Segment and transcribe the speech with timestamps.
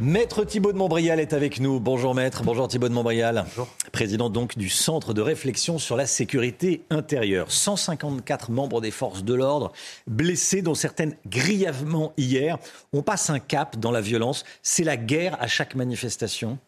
[0.00, 1.78] Maître Thibault de Montbrial est avec nous.
[1.78, 3.44] Bonjour maître, bonjour Thibault de Montbrial.
[3.46, 3.68] Bonjour.
[3.92, 7.50] Président donc du Centre de réflexion sur la sécurité intérieure.
[7.52, 9.72] 154 membres des forces de l'ordre
[10.06, 12.58] blessés, dont certaines grièvement hier.
[12.92, 14.44] On passe un cap dans la violence.
[14.62, 16.58] C'est la guerre à chaque manifestation.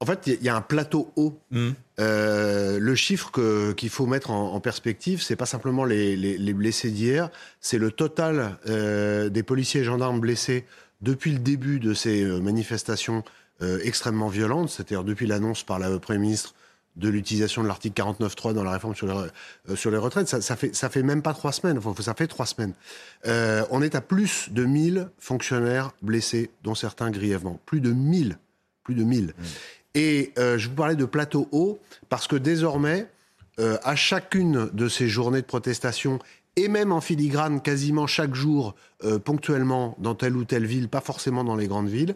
[0.00, 1.38] En fait, il y a un plateau haut.
[1.52, 1.70] Hmm.
[2.00, 3.30] Euh, le chiffre
[3.76, 7.78] qu'il faut mettre en, en perspective, c'est pas simplement les, les- les blessés d'hier, c'est
[7.78, 10.64] le total euh, des policiers et gendarmes blessés
[11.00, 13.24] depuis le début de ces euh, manifestations
[13.62, 16.54] euh, extrêmement violentes, c'est-à-dire depuis l'annonce par le Premier ministre
[16.96, 19.28] de l'utilisation de l'article 49.3 dans la réforme sur les,
[19.70, 20.28] euh, sur les retraites.
[20.28, 22.72] Ça, ça fait, ça fait même pas trois semaines, enfin, ça fait trois semaines.
[23.26, 27.60] Euh, on est à plus de 1000 fonctionnaires blessés, dont certains grièvement.
[27.66, 28.38] Plus de 1000.
[28.84, 29.34] Plus de 1000.
[29.94, 33.06] Et euh, je vous parlais de plateau haut parce que désormais,
[33.60, 36.18] euh, à chacune de ces journées de protestation,
[36.56, 38.74] et même en filigrane quasiment chaque jour,
[39.04, 42.14] euh, ponctuellement, dans telle ou telle ville, pas forcément dans les grandes villes,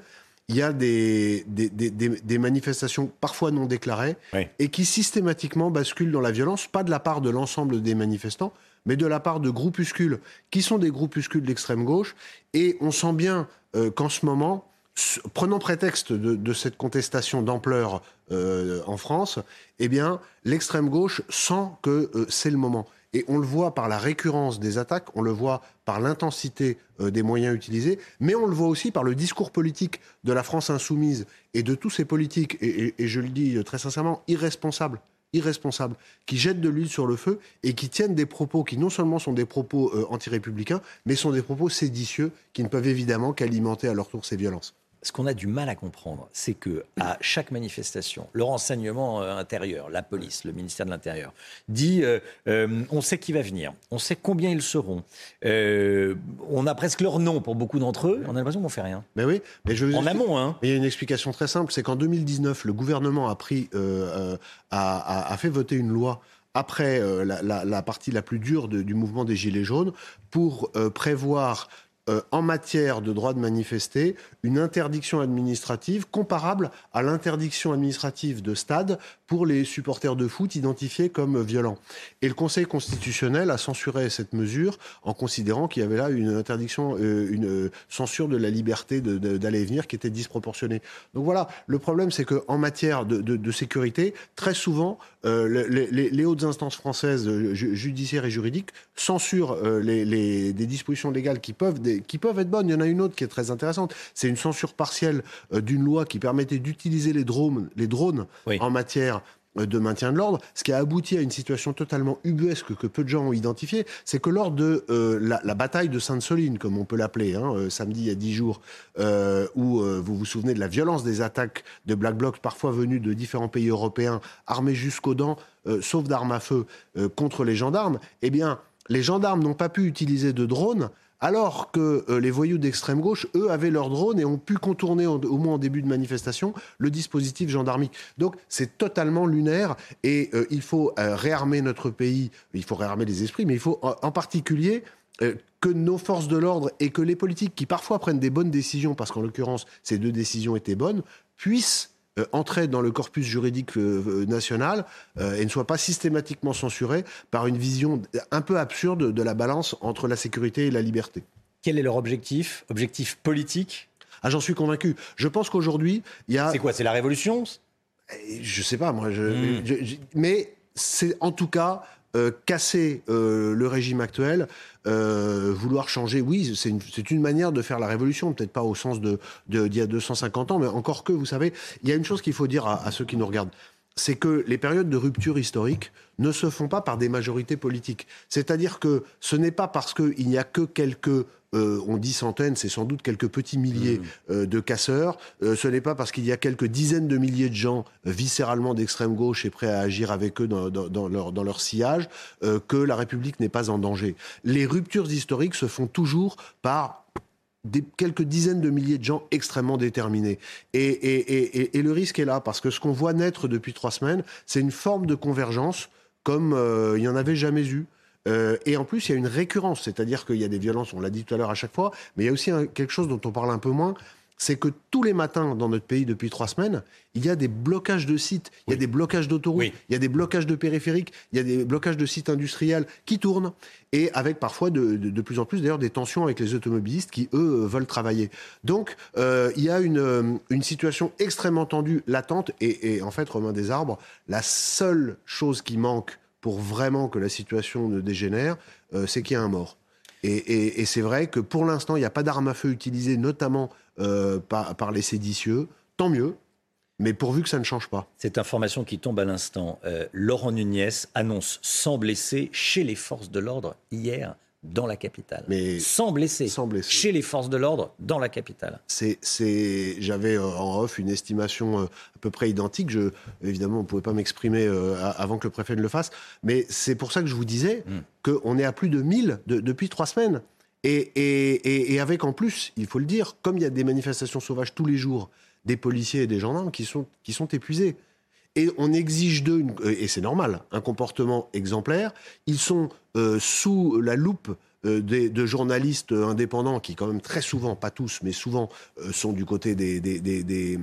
[0.50, 4.46] il y a des, des, des- des- des manifestations parfois non déclarées Oui.
[4.58, 8.52] et qui systématiquement basculent dans la violence, pas de la part de l'ensemble des manifestants,
[8.86, 12.16] mais de la part de groupuscules qui sont des groupuscules d'extrême gauche.
[12.54, 14.64] Et on sent bien euh, qu'en ce moment,
[14.98, 19.38] s- prenant prétexte de, cette contestation d'ampleur euh, en France,
[19.78, 22.86] eh bien, l'extrême gauche sent que euh, c'est le moment.
[23.14, 27.10] Et on le voit par la récurrence des attaques, on le voit par l'intensité euh,
[27.10, 30.68] des moyens utilisés, mais on le voit aussi par le discours politique de la France
[30.68, 35.00] insoumise et de tous ces politiques, et, je le dis très sincèrement, irresponsables,
[35.32, 38.90] irresponsables, qui jettent de l'huile sur le feu et qui tiennent des propos qui non
[38.90, 43.88] seulement sont des propos anti-républicains, mais sont des propos séditieux qui ne peuvent évidemment qu'alimenter
[43.88, 44.74] à leur tour ces violences.
[45.02, 49.36] Ce qu'on a du mal à comprendre, c'est que à chaque manifestation, le renseignement euh,
[49.36, 51.32] intérieur, la police, le ministère de l'Intérieur,
[51.68, 55.04] dit euh, euh, on sait qui va venir, on sait combien ils seront,
[55.44, 56.16] Euh,
[56.50, 59.04] on a presque leur nom pour beaucoup d'entre eux, on a l'impression qu'on fait rien.
[59.14, 60.56] Mais oui, mais je En amont, hein.
[60.62, 63.70] Mais il y a une explication très simple, c'est qu'en 2019, le gouvernement a pris,
[63.74, 64.36] a,
[64.70, 66.20] a- a fait voter une loi
[66.54, 69.92] après euh, la, la- la partie la plus dure de- du mouvement des Gilets jaunes
[70.30, 71.68] pour euh, prévoir
[72.08, 78.54] euh, en matière de droit de manifester une interdiction administrative comparable à l'interdiction administrative de
[78.54, 81.78] stade pour les supporters de foot identifiés comme violents.
[82.22, 86.28] Et le Conseil constitutionnel a censuré cette mesure en considérant qu'il y avait là une
[86.34, 90.80] interdiction, euh, une euh, censure de la liberté d'aller et venir qui était disproportionnée.
[91.14, 96.76] Donc voilà, le problème c'est qu'en matière de, sécurité, très souvent, le- les, hautes instances
[96.76, 102.68] françaises ju- judiciaires et juridiques censurent des dispositions légales qui peuvent, qui peuvent être bonnes.
[102.68, 103.94] Il y en a une autre qui est très intéressante.
[104.14, 105.22] C'est une censure partielle
[105.52, 108.58] euh, d'une loi qui permettait d'utiliser les drones, les drones Oui.
[108.60, 109.22] en matière
[109.58, 112.86] euh, de maintien de l'ordre, ce qui a abouti à une situation totalement ubuesque que
[112.86, 116.58] peu de gens ont identifiée, c'est que lors de euh, la, la bataille de Sainte-Soline,
[116.58, 118.60] comme on peut l'appeler, hein, euh, samedi il y a dix jours,
[118.98, 123.00] euh, où vous vous souvenez de la violence des attaques de Black Blocs, parfois venus
[123.00, 125.36] de différents pays européens, armés jusqu'aux dents,
[125.80, 126.66] sauf d'armes à feu,
[127.16, 128.58] contre les gendarmes, eh bien,
[128.88, 133.26] les gendarmes n'ont pas pu utiliser de drones alors que euh, les voyous d'extrême gauche,
[133.34, 136.90] eux, avaient leurs drones et ont pu contourner, au, moins en début de manifestation, le
[136.90, 137.92] dispositif gendarmique.
[138.18, 143.04] Donc c'est totalement lunaire et euh, il faut euh, réarmer notre pays, il faut réarmer
[143.04, 144.82] les esprits, mais il faut en, particulier
[145.60, 148.94] que nos forces de l'ordre et que les politiques qui parfois prennent des bonnes décisions,
[148.94, 151.02] parce qu'en l'occurrence ces deux décisions étaient bonnes,
[151.36, 154.84] puissent euh, entrer dans le corpus juridique euh, euh, national
[155.18, 159.34] euh, et ne soient pas systématiquement censurés par une vision un peu absurde de la
[159.34, 161.22] balance entre la sécurité et la liberté.
[161.62, 162.64] Quel est leur objectif?
[162.70, 163.88] Objectif politique?
[164.22, 164.96] Ah, j'en suis convaincu.
[165.16, 166.50] Je pense qu'aujourd'hui, il y a.
[166.50, 167.44] C'est quoi C'est la révolution?
[168.40, 169.10] Je sais pas, moi.
[169.10, 169.62] Je, Hmm.
[169.64, 171.82] je- mais c'est en tout cas
[172.16, 174.48] euh, casser euh, le régime actuel,
[174.86, 176.20] euh, vouloir changer.
[176.20, 179.18] Oui, c'est une, une manière de faire la révolution, peut-être pas au sens de
[179.48, 181.52] de- d'il y a 250 ans, mais encore que, vous savez,
[181.82, 183.50] il y a une chose qu'il faut dire à, à ceux qui nous regardent.
[183.96, 188.06] C'est que les périodes de rupture historique ne se font pas par des majorités politiques.
[188.28, 192.56] C'est-à-dire que ce n'est pas parce qu'il n'y a que quelques euh, on dit centaines,
[192.56, 194.00] c'est sans doute quelques petits milliers
[194.30, 195.16] euh, de casseurs.
[195.42, 198.74] Euh, ce n'est pas parce qu'il y a quelques dizaines de milliers de gens viscéralement
[198.74, 202.08] d'extrême gauche et prêts à agir avec eux dans, dans- dans leur, dans leur sillage
[202.68, 204.14] que la République n'est pas en danger.
[204.44, 207.06] Les ruptures historiques se font toujours par
[207.64, 210.38] des, quelques dizaines de milliers de gens extrêmement déterminés.
[210.74, 214.60] Et, le risque est là, parce que ce qu'on voit naître depuis trois semaines, c'est
[214.60, 215.88] une forme de convergence
[216.24, 216.54] comme
[216.96, 217.86] il n'y en avait jamais eu.
[218.28, 220.92] Euh, et en plus, il y a une récurrence, c'est-à-dire qu'il y a des violences,
[220.92, 222.92] on l'a dit tout à l'heure à chaque fois, mais il y a aussi quelque
[222.92, 223.94] chose dont on parle un peu moins,
[224.38, 226.82] c'est que tous les matins dans notre pays depuis trois semaines,
[227.14, 229.96] il y a des blocages de sites, il y a des blocages d'autoroutes, il y
[229.96, 233.52] a des blocages de périphériques, il y a des blocages de sites industriels qui tournent,
[233.92, 237.66] et avec parfois de, plus en plus d'ailleurs des tensions avec les automobilistes qui, eux,
[237.66, 238.30] veulent travailler.
[238.62, 243.52] Donc, euh, il y a une, une, situation extrêmement tendue, latente, et, en fait, Romain
[243.52, 243.98] Desarbres,
[244.28, 248.56] la seule chose qui manque pour vraiment que la situation ne dégénère,
[248.94, 249.76] euh, c'est qu'il y a un mort.
[250.22, 253.68] Et, c'est vrai que pour l'instant, il n'y a pas d'armes à feu utilisées, notamment
[254.00, 255.68] euh, par, les séditieux,
[255.98, 256.36] tant mieux.
[256.98, 258.08] Mais pourvu que ça ne change pas.
[258.16, 263.30] Cette information qui tombe à l'instant, euh, Laurent Nunez annonce 100 blessés chez les forces
[263.30, 265.44] de l'ordre hier dans la capitale.
[265.48, 266.48] Mais sans blessés.
[266.82, 268.80] chez les forces de l'ordre dans la capitale.
[268.86, 269.18] C'est,
[270.00, 271.88] j'avais euh, en off une estimation à
[272.20, 272.90] peu près identique.
[272.90, 273.10] Je,
[273.42, 274.66] évidemment, on ne pouvait pas m'exprimer
[275.16, 276.10] avant que le préfet ne le fasse,
[276.42, 278.00] mais c'est pour ça que je vous disais hmm.
[278.22, 280.42] qu'on est à plus de 1000 depuis trois semaines.
[280.84, 284.74] Et, avec en plus, il faut le dire, comme il y a des manifestations sauvages
[284.74, 285.30] tous les jours,
[285.64, 287.96] des policiers et des gendarmes qui sont, qui sont épuisés.
[288.58, 292.12] Et on exige d'eux, et c'est normal, un comportement exemplaire.
[292.48, 294.52] Ils sont euh, sous la loupe
[294.84, 298.68] euh, de journalistes indépendants qui, quand même, très souvent, pas tous, mais souvent,
[299.00, 300.78] euh, sont du côté des,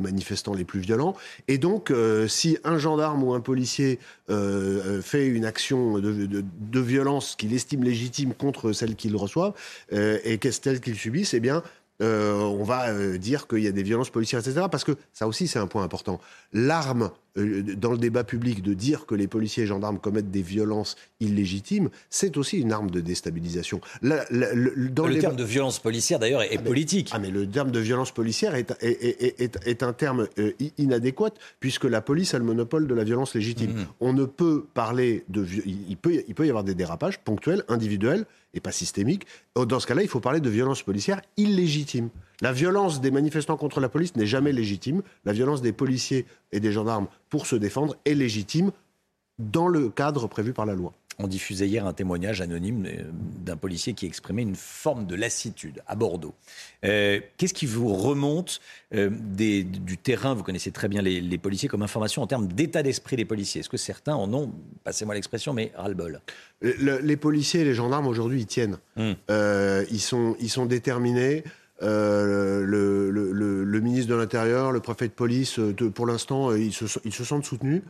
[0.00, 1.16] manifestants les plus violents.
[1.48, 1.92] Et donc,
[2.28, 3.98] si un gendarme ou un policier
[4.28, 9.54] fait une action de, violence qu'il estime légitime contre celle qu'il reçoit,
[9.90, 11.64] et qu'est-ce qu'elle qu'il subisse, eh bien,
[12.00, 14.66] on va dire qu'il y a des violences policières, etc.
[14.70, 16.20] Parce que ça aussi, c'est un point important.
[16.52, 20.42] L'arme euh, dans le débat public de dire que les policiers et gendarmes commettent des
[20.42, 23.80] violences illégitimes, c'est aussi une arme de déstabilisation.
[24.02, 27.10] le, terme de violence policière, d'ailleurs, est, ah, politique.
[27.12, 31.30] ah, mais le terme de violence policière est, est, un terme euh, inadéquat,
[31.60, 33.72] puisque la police a le monopole de la violence légitime.
[33.72, 33.86] Mmh.
[34.00, 35.46] On ne peut parler de...
[35.66, 39.26] Il peut, il peut y avoir des dérapages ponctuels, individuels, et pas systémiques.
[39.54, 42.08] Dans ce cas-là, il faut parler de violence policière illégitime.
[42.40, 45.02] La violence des manifestants contre la police n'est jamais légitime.
[45.24, 48.72] La violence des policiers et des gendarmes pour se défendre est légitime
[49.38, 50.92] dans le cadre prévu par la loi.
[51.22, 55.82] On diffusait hier un témoignage anonyme euh, d'un policier qui exprimait une forme de lassitude
[55.86, 56.34] à Bordeaux.
[56.84, 58.60] Euh, qu'est-ce qui vous remonte
[58.94, 60.32] euh, du terrain?
[60.32, 63.60] Vous connaissez très bien les, policiers comme information en termes d'état d'esprit des policiers.
[63.60, 64.50] Est-ce que certains en ont,
[64.82, 66.20] passez-moi l'expression, mais ras-le-bol?
[66.62, 68.78] Les policiers et les gendarmes aujourd'hui, ils tiennent.
[68.96, 71.44] Ils, sont, ils sont déterminés.
[71.82, 77.24] Euh, le, ministre de l'Intérieur, le préfet de police, euh, pour l'instant, euh, ils se,
[77.24, 77.82] sentent soutenus.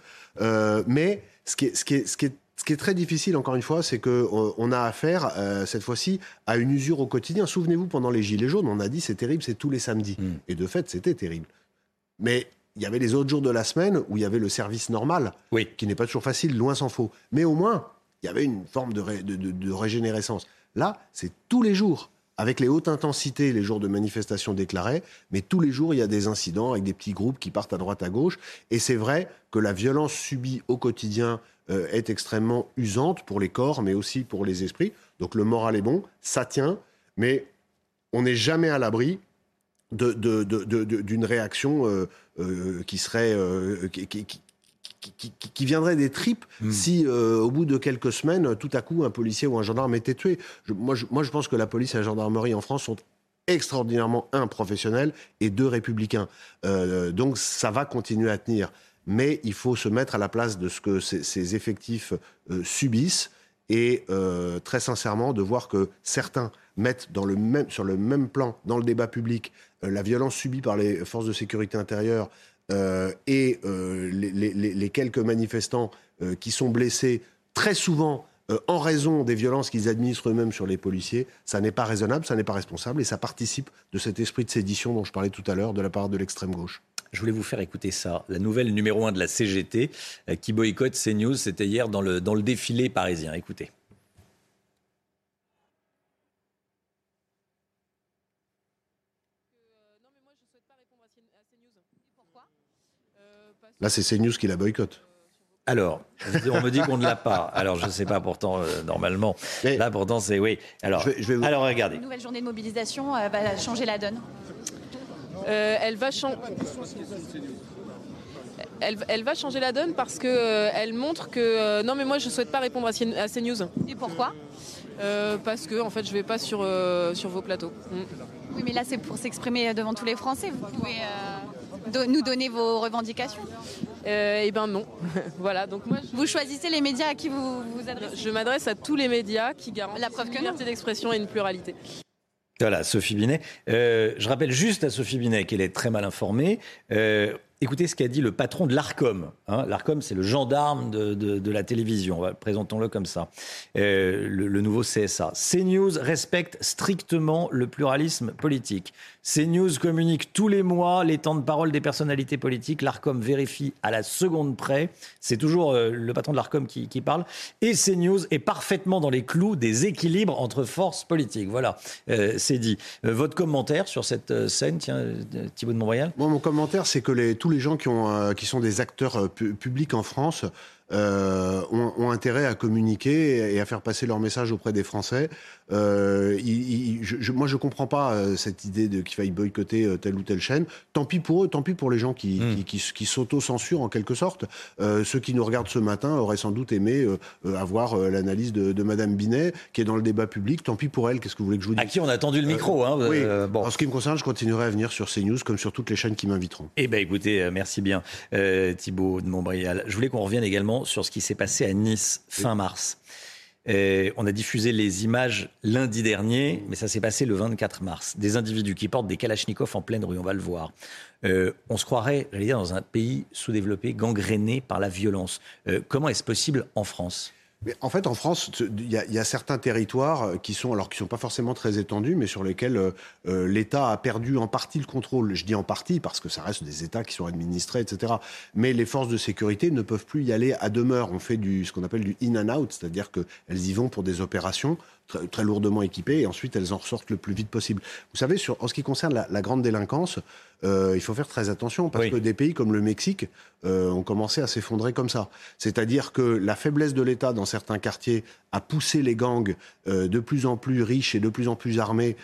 [0.87, 5.33] mais ce qui, est, très difficile, encore une fois, c'est qu'on a affaire,
[5.67, 7.47] cette fois-ci, à une usure au quotidien.
[7.47, 10.17] Souvenez-vous, pendant les Gilets jaunes, on a dit c'est terrible, c'est tous les samedis.
[10.19, 10.35] Hmm.
[10.47, 11.47] Et de fait, c'était terrible.
[12.21, 12.47] Mais
[12.77, 14.91] il y avait les autres jours de la semaine où il y avait le service
[14.91, 15.33] normal,
[15.77, 17.11] qui n'est pas toujours facile, loin s'en faut.
[17.33, 17.89] Mais au moins,
[18.23, 20.47] il y avait une forme de, de régénérescence.
[20.77, 22.11] Là, c'est tous les jours
[22.41, 26.03] avec les hautes intensités les jours de manifestation déclarés, mais tous les jours, il y
[26.03, 28.39] a des incidents avec des petits groupes qui partent à droite, à gauche.
[28.71, 31.39] Et c'est vrai que la violence subie au quotidien
[31.69, 34.95] euh, est extrêmement usante pour les corps, mais aussi pour les esprits.
[35.19, 36.79] Donc le moral est bon, ça tient,
[37.19, 37.45] mais
[38.15, 39.19] on n'est jamais à l'abri
[39.93, 43.37] d'une réaction euh, euh, qui serait
[45.71, 46.71] viendrait des tripes hmm.
[46.71, 49.95] si, euh, au bout de quelques semaines, tout à coup, un policier ou un gendarme
[49.95, 50.39] était tué.
[50.69, 52.97] moi, je, moi, je pense que la police et la gendarmerie en France sont
[53.47, 56.29] extraordinairement, un, professionnels et deux, républicains.
[56.65, 58.73] Euh, donc, ça va continuer à tenir.
[59.07, 62.13] Mais il faut se mettre à la place de ce que ces, effectifs
[62.51, 63.31] euh, subissent
[63.69, 64.05] et
[64.65, 68.77] très sincèrement de voir que certains mettent dans le même, sur le même plan, dans
[68.77, 69.53] le débat public,
[69.83, 72.31] la violence subie par les forces de sécurité intérieure
[73.27, 75.91] et euh, les, quelques manifestants
[76.23, 77.23] euh, qui sont blessés
[77.55, 78.27] très souvent
[78.67, 82.35] en raison des violences qu'ils administrent eux-mêmes sur les policiers, ça n'est pas raisonnable, ça
[82.35, 85.45] n'est pas responsable et ça participe de cet esprit de sédition dont je parlais tout
[85.47, 86.83] à l'heure de la part de l'extrême gauche.
[87.13, 88.25] Je voulais vous faire écouter ça.
[88.29, 89.93] La nouvelle numéro 1 de la CGT
[90.41, 93.35] qui boycotte CNews, c'était hier dans le, dans le défilé parisien.
[93.35, 93.71] Écoutez.
[103.81, 105.03] Là, c'est CNews qui la boycotte.
[105.67, 106.01] Alors,
[106.51, 107.51] on me dit qu'on ne l'a pas.
[107.55, 109.37] Alors, je ne sais pas, pourtant, euh, normalement.
[109.65, 110.59] là, pourtant, c'est oui.
[110.83, 111.45] Alors, je vais, vous...
[111.45, 111.97] alors regardez.
[111.97, 114.21] Une nouvelle journée de mobilisation euh, va changer la donne
[115.49, 116.37] euh, elle, va changer.
[118.81, 122.31] Elle, va changer la donne parce qu'elle elle montre que non mais moi je ne
[122.31, 123.63] souhaite pas répondre à CNews.
[123.89, 124.35] Et pourquoi?
[125.01, 127.73] Euh, parce que en fait, je vais pas sur, euh, sur vos plateaux.
[127.91, 128.01] Mm.
[128.55, 130.51] Oui, mais là, c'est pour s'exprimer devant tous les Français.
[130.51, 131.50] Vous pouvez euh,
[131.93, 133.43] do- nous donner vos revendications.
[134.07, 134.87] Euh, eh ben non.
[135.39, 138.17] voilà, donc moi, Vous choisissez les médias à qui vous vous adressez.
[138.17, 141.17] je m'adresse à tous les médias qui garantissent La preuve une que liberté d'expression et
[141.17, 141.75] une pluralité.
[142.61, 143.41] Voilà, Sophie Binet.
[143.71, 146.61] Euh, je rappelle juste à Sophie Binet qu'elle est très mal informée.
[146.93, 147.33] Euh,
[147.63, 149.31] écoutez ce qu'a dit le patron de l'ARCOM.
[149.49, 152.21] Hein, L'ARCOM, c'est le gendarme de, de- de la télévision.
[152.39, 153.31] Présentons-le comme ça.
[153.79, 155.33] Euh, le, le nouveau CSA.
[155.35, 158.93] CNews respecte strictement le pluralisme politique.
[159.23, 162.81] CNews communique tous les mois les temps de parole des personnalités politiques.
[162.81, 164.89] L'ARCOM vérifie à la seconde près.
[165.21, 167.27] C'est toujours euh, le patron de l'ARCOM qui, qui parle.
[167.61, 171.49] Et CNews est parfaitement dans les clous des équilibres entre forces politiques.
[171.51, 171.77] Voilà,
[172.09, 172.79] euh, c'est dit.
[173.05, 175.05] Euh, votre commentaire sur cette scène, tiens,
[175.55, 176.13] Thibault de Montbrial?
[176.17, 179.55] Moi, mon commentaire, c'est que tous les gens qui, ont, qui sont des acteurs pu-
[179.55, 180.47] publics en France
[180.93, 185.31] ont intérêt à communiquer et à faire passer leur message auprès des Français.
[185.73, 189.31] Euh, il- il- je, je- moi, je comprends pas euh, cette idée de qu'il faille
[189.31, 190.65] boycotter euh, telle ou telle chaîne.
[190.93, 192.57] Tant pis pour eux, tant pis pour les gens qui, Mm.
[192.57, 194.45] qui, qui, qui s'auto-censurent en quelque sorte.
[194.81, 197.07] Euh, ceux qui nous regardent ce matin auraient sans doute aimé
[197.57, 200.63] avoir l'analyse de, de Madame Binet, qui est dans le débat public.
[200.63, 201.21] Tant pis pour elle.
[201.21, 202.85] Qu'est-ce que vous voulez que je vous dise À qui on a tendu le micro.
[202.85, 203.21] hein, oui.
[203.51, 203.65] bon.
[203.65, 205.97] En ce qui me concerne, je continuerai à venir sur CNews comme sur toutes les
[205.97, 206.69] chaînes qui m'inviteront.
[206.77, 208.03] Eh bien, écoutez, merci bien,
[208.77, 209.85] Thibault de Montbrial.
[209.87, 212.99] Je voulais qu'on revienne également sur ce qui s'est passé à Nice fin mars.
[213.69, 218.17] Euh, on a diffusé les images lundi dernier, mais ça s'est passé le 24 mars.
[218.17, 220.73] Des individus qui portent des kalachnikovs en pleine rue, on va le voir.
[221.25, 225.41] Euh, on se croirait, j'allais dire, dans un pays sous-développé, gangréné par la violence.
[225.69, 227.35] Euh, comment est-ce possible en France?
[227.67, 230.89] Mais en fait, en France, il y, y a certains territoires euh, qui sont, alors
[230.89, 232.93] qui sont pas forcément très étendus, mais sur lesquels euh,
[233.29, 235.35] euh, l'État a perdu en partie le contrôle.
[235.35, 238.15] Je dis en partie parce que ça reste des États qui sont administrés, etc.
[238.55, 241.13] Mais les forces de sécurité ne peuvent plus y aller à demeure.
[241.13, 243.27] On fait du, ce qu'on appelle du in and out, c'est-à-dire qu'elles
[243.67, 244.79] y vont pour des opérations
[245.11, 247.83] très, très lourdement équipées et ensuite elles en ressortent le plus vite possible.
[248.13, 250.19] Vous savez, sur, en ce qui concerne la, la grande délinquance,
[250.63, 252.11] euh, il faut faire très attention parce Oui.
[252.11, 253.27] que des pays comme le Mexique
[253.65, 255.31] euh, ont commencé à s'effondrer comme ça.
[255.59, 259.55] C'est-à-dire que la faiblesse de l'État dans certains quartiers a poussé les gangs
[259.89, 262.17] euh, de plus en plus riches et de plus en plus armés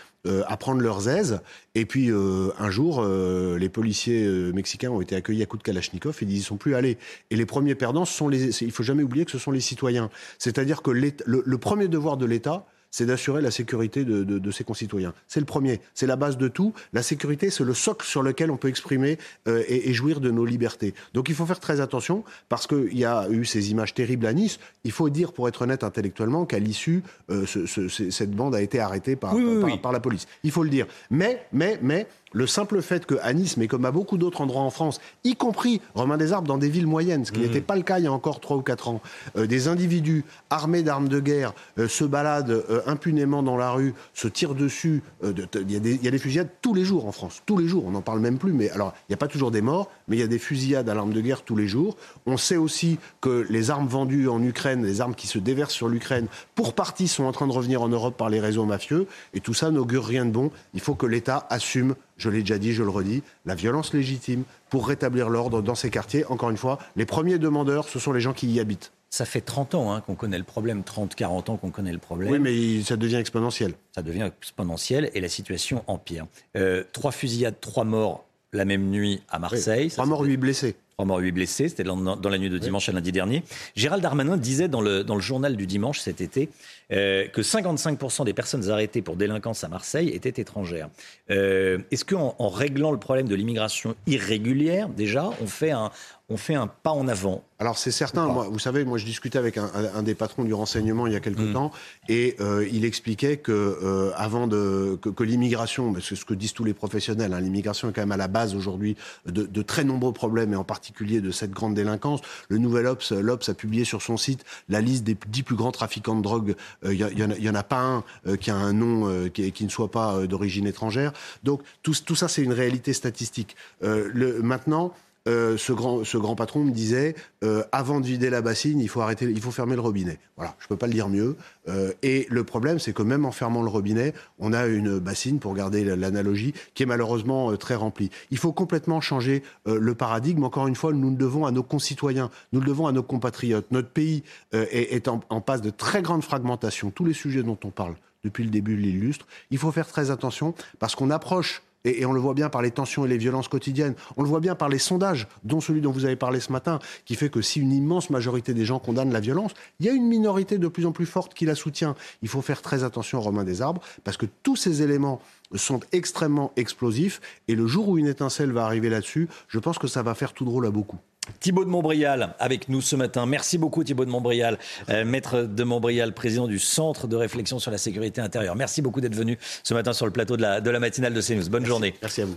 [0.49, 1.39] à prendre leurs aises.
[1.77, 6.25] Et puis un jour, les policiers mexicains ont été accueillis à coups de Kalachnikov et
[6.25, 6.99] ils n'y sont plus allés.
[7.31, 8.61] Et les premiers perdants, ce sont les.
[8.65, 10.11] Il faut jamais oublier que ce sont les citoyens.
[10.41, 14.65] C'est-à-dire que le premier devoir de l'État, c'est d'assurer la sécurité de, de- de ses
[14.65, 15.13] concitoyens.
[15.29, 16.73] C'est le premier, c'est la base de tout.
[16.93, 20.31] La sécurité, c'est le socle sur lequel on peut exprimer euh, et, et jouir de
[20.31, 20.95] nos libertés.
[21.15, 24.33] Donc il faut faire très attention parce qu'il y a eu ces images terribles à
[24.33, 24.59] Nice.
[24.85, 28.55] Il faut dire, pour être honnête intellectuellement, qu'à l'issue, euh, ce- ce- ce- cette bande
[28.55, 29.79] a été arrêtée par, Oui, oui, par, oui.
[29.79, 30.27] par la police.
[30.45, 30.87] Il faut le dire.
[31.11, 34.69] Mais, mais, mais, le simple fait qu'à Nice, mais comme à beaucoup d'autres endroits en
[34.69, 37.83] France, y compris Romain des Arbres dans des villes moyennes, ce qui n'était pas le
[37.83, 39.01] cas il y a encore 3 ou 4 ans,
[39.39, 43.95] euh, des individus armés d'armes de guerre euh, se baladent euh, impunément dans la rue,
[44.13, 45.03] se tirent dessus.
[45.23, 47.13] de- de- Il y, a des- il y a des fusillades tous les jours en
[47.13, 47.85] France, tous les jours.
[47.87, 48.53] On n'en parle même plus.
[48.53, 50.89] Mais alors, il n'y a pas toujours des morts, mais il y a des fusillades
[50.91, 51.97] à l'arme de guerre tous les jours.
[52.27, 55.89] On sait aussi que les armes vendues en Ukraine, les armes qui se déversent sur
[55.89, 59.07] l'Ukraine, pour partie sont en train de revenir en Europe par les réseaux mafieux.
[59.33, 60.51] Et tout ça n'augure rien de bon.
[60.75, 64.45] Il faut que l'État assume, je l'ai déjà dit, je le redis, la violence légitime
[64.71, 66.25] pour rétablir l'ordre dans ces quartiers.
[66.27, 68.93] Encore une fois, les premiers demandeurs, ce sont les gens qui y habitent.
[69.11, 71.99] Ça fait 30 ans hein, qu'on connaît le problème, 30, 40 ans qu'on connaît le
[71.99, 72.31] problème.
[72.31, 73.75] Oui, mais ça devient exponentiel.
[73.95, 76.27] ça devient exponentiel et la situation empire.
[76.57, 79.91] Euh, trois fusillades, trois morts la même nuit à Marseille.
[79.91, 80.77] Trois morts, huit blessés.
[80.97, 81.69] Trois morts, huit blessés.
[81.69, 83.43] C'était dans, la nuit de dimanche à lundi dernier.
[83.75, 86.49] Gérald Darmanin disait dans le, dans le journal du dimanche cet été
[86.93, 90.89] euh, que 55% des personnes arrêtées pour délinquance à Marseille étaient étrangères.
[91.31, 95.91] Euh, Est-ce qu'en en réglant le problème de l'immigration irrégulière, déjà, on fait un,
[96.29, 99.39] on fait un pas en avant Alors c'est certain, moi, vous savez, moi je discutais
[99.39, 101.71] avec un, des patrons du renseignement il y a quelque temps,
[102.09, 106.35] et euh, il expliquait que euh, avant de que, que l'immigration, mais c'est ce que
[106.35, 109.63] disent tous les professionnels, hein, l'immigration est quand même à la base aujourd'hui de, de
[109.63, 112.21] très nombreux problèmes, et en particulier de cette grande délinquance.
[112.49, 113.13] Le Nouvel Ops,
[113.49, 116.57] a publié sur son site la liste des dix plus grands trafiquants de drogue.
[116.85, 119.09] Euh, Il y, a- il y en a- pas un euh, qui a un nom
[119.09, 121.13] euh, qui, qui ne soit pas euh, d'origine étrangère.
[121.45, 123.57] Donc tout, tout ça, c'est une réalité statistique.
[123.83, 124.93] Euh, le, maintenant.
[125.27, 127.15] Euh, ce, grand, ce grand patron me disait
[127.45, 130.19] euh, avant de vider la bassine, il faut arrêter, il faut fermer le robinet.
[130.37, 131.37] Voilà, je peux pas le dire mieux.
[131.69, 135.39] Euh, et le problème, c'est que même en fermant le robinet, on a une bassine,
[135.39, 138.11] pour garder l'analogie, qui est malheureusement euh, très remplie.
[138.31, 140.45] Il faut complètement changer euh, le paradigme.
[140.45, 143.71] Encore une fois, nous le devons à nos concitoyens, nous le devons à nos compatriotes.
[143.71, 146.91] Notre pays est, en, en passe de très grande fragmentation.
[146.91, 149.27] Tous les sujets dont on parle depuis le début l'illustrent.
[149.51, 152.71] Il faut faire très attention parce qu'on approche et, on le voit bien par les
[152.71, 155.93] tensions et les violences quotidiennes, on le voit bien par les sondages, dont celui dont
[155.93, 159.13] vous avez parlé ce matin, qui fait que si une immense majorité des gens condamnent
[159.13, 161.95] la violence, il y a une minorité de plus en plus forte qui la soutient.
[162.23, 165.21] Il faut faire très attention, Romain Desarbres, parce que tous ces éléments
[165.55, 169.87] sont extrêmement explosifs, et le jour où une étincelle va arriver là-dessus, je pense que
[169.87, 170.99] ça va faire tout drôle à beaucoup.
[171.41, 173.27] Thibaut de Montbrial avec nous ce matin.
[173.27, 174.59] Merci beaucoup Thibaut de Montbrial,
[174.91, 178.57] euh, maître de Montbrial, président du Centre de réflexion sur la sécurité intérieure.
[178.57, 181.21] Merci beaucoup d'être venu ce matin sur le plateau de la, de la matinale de
[181.21, 181.49] CNews.
[181.49, 181.95] Bonne journée.
[182.03, 182.37] Merci à vous.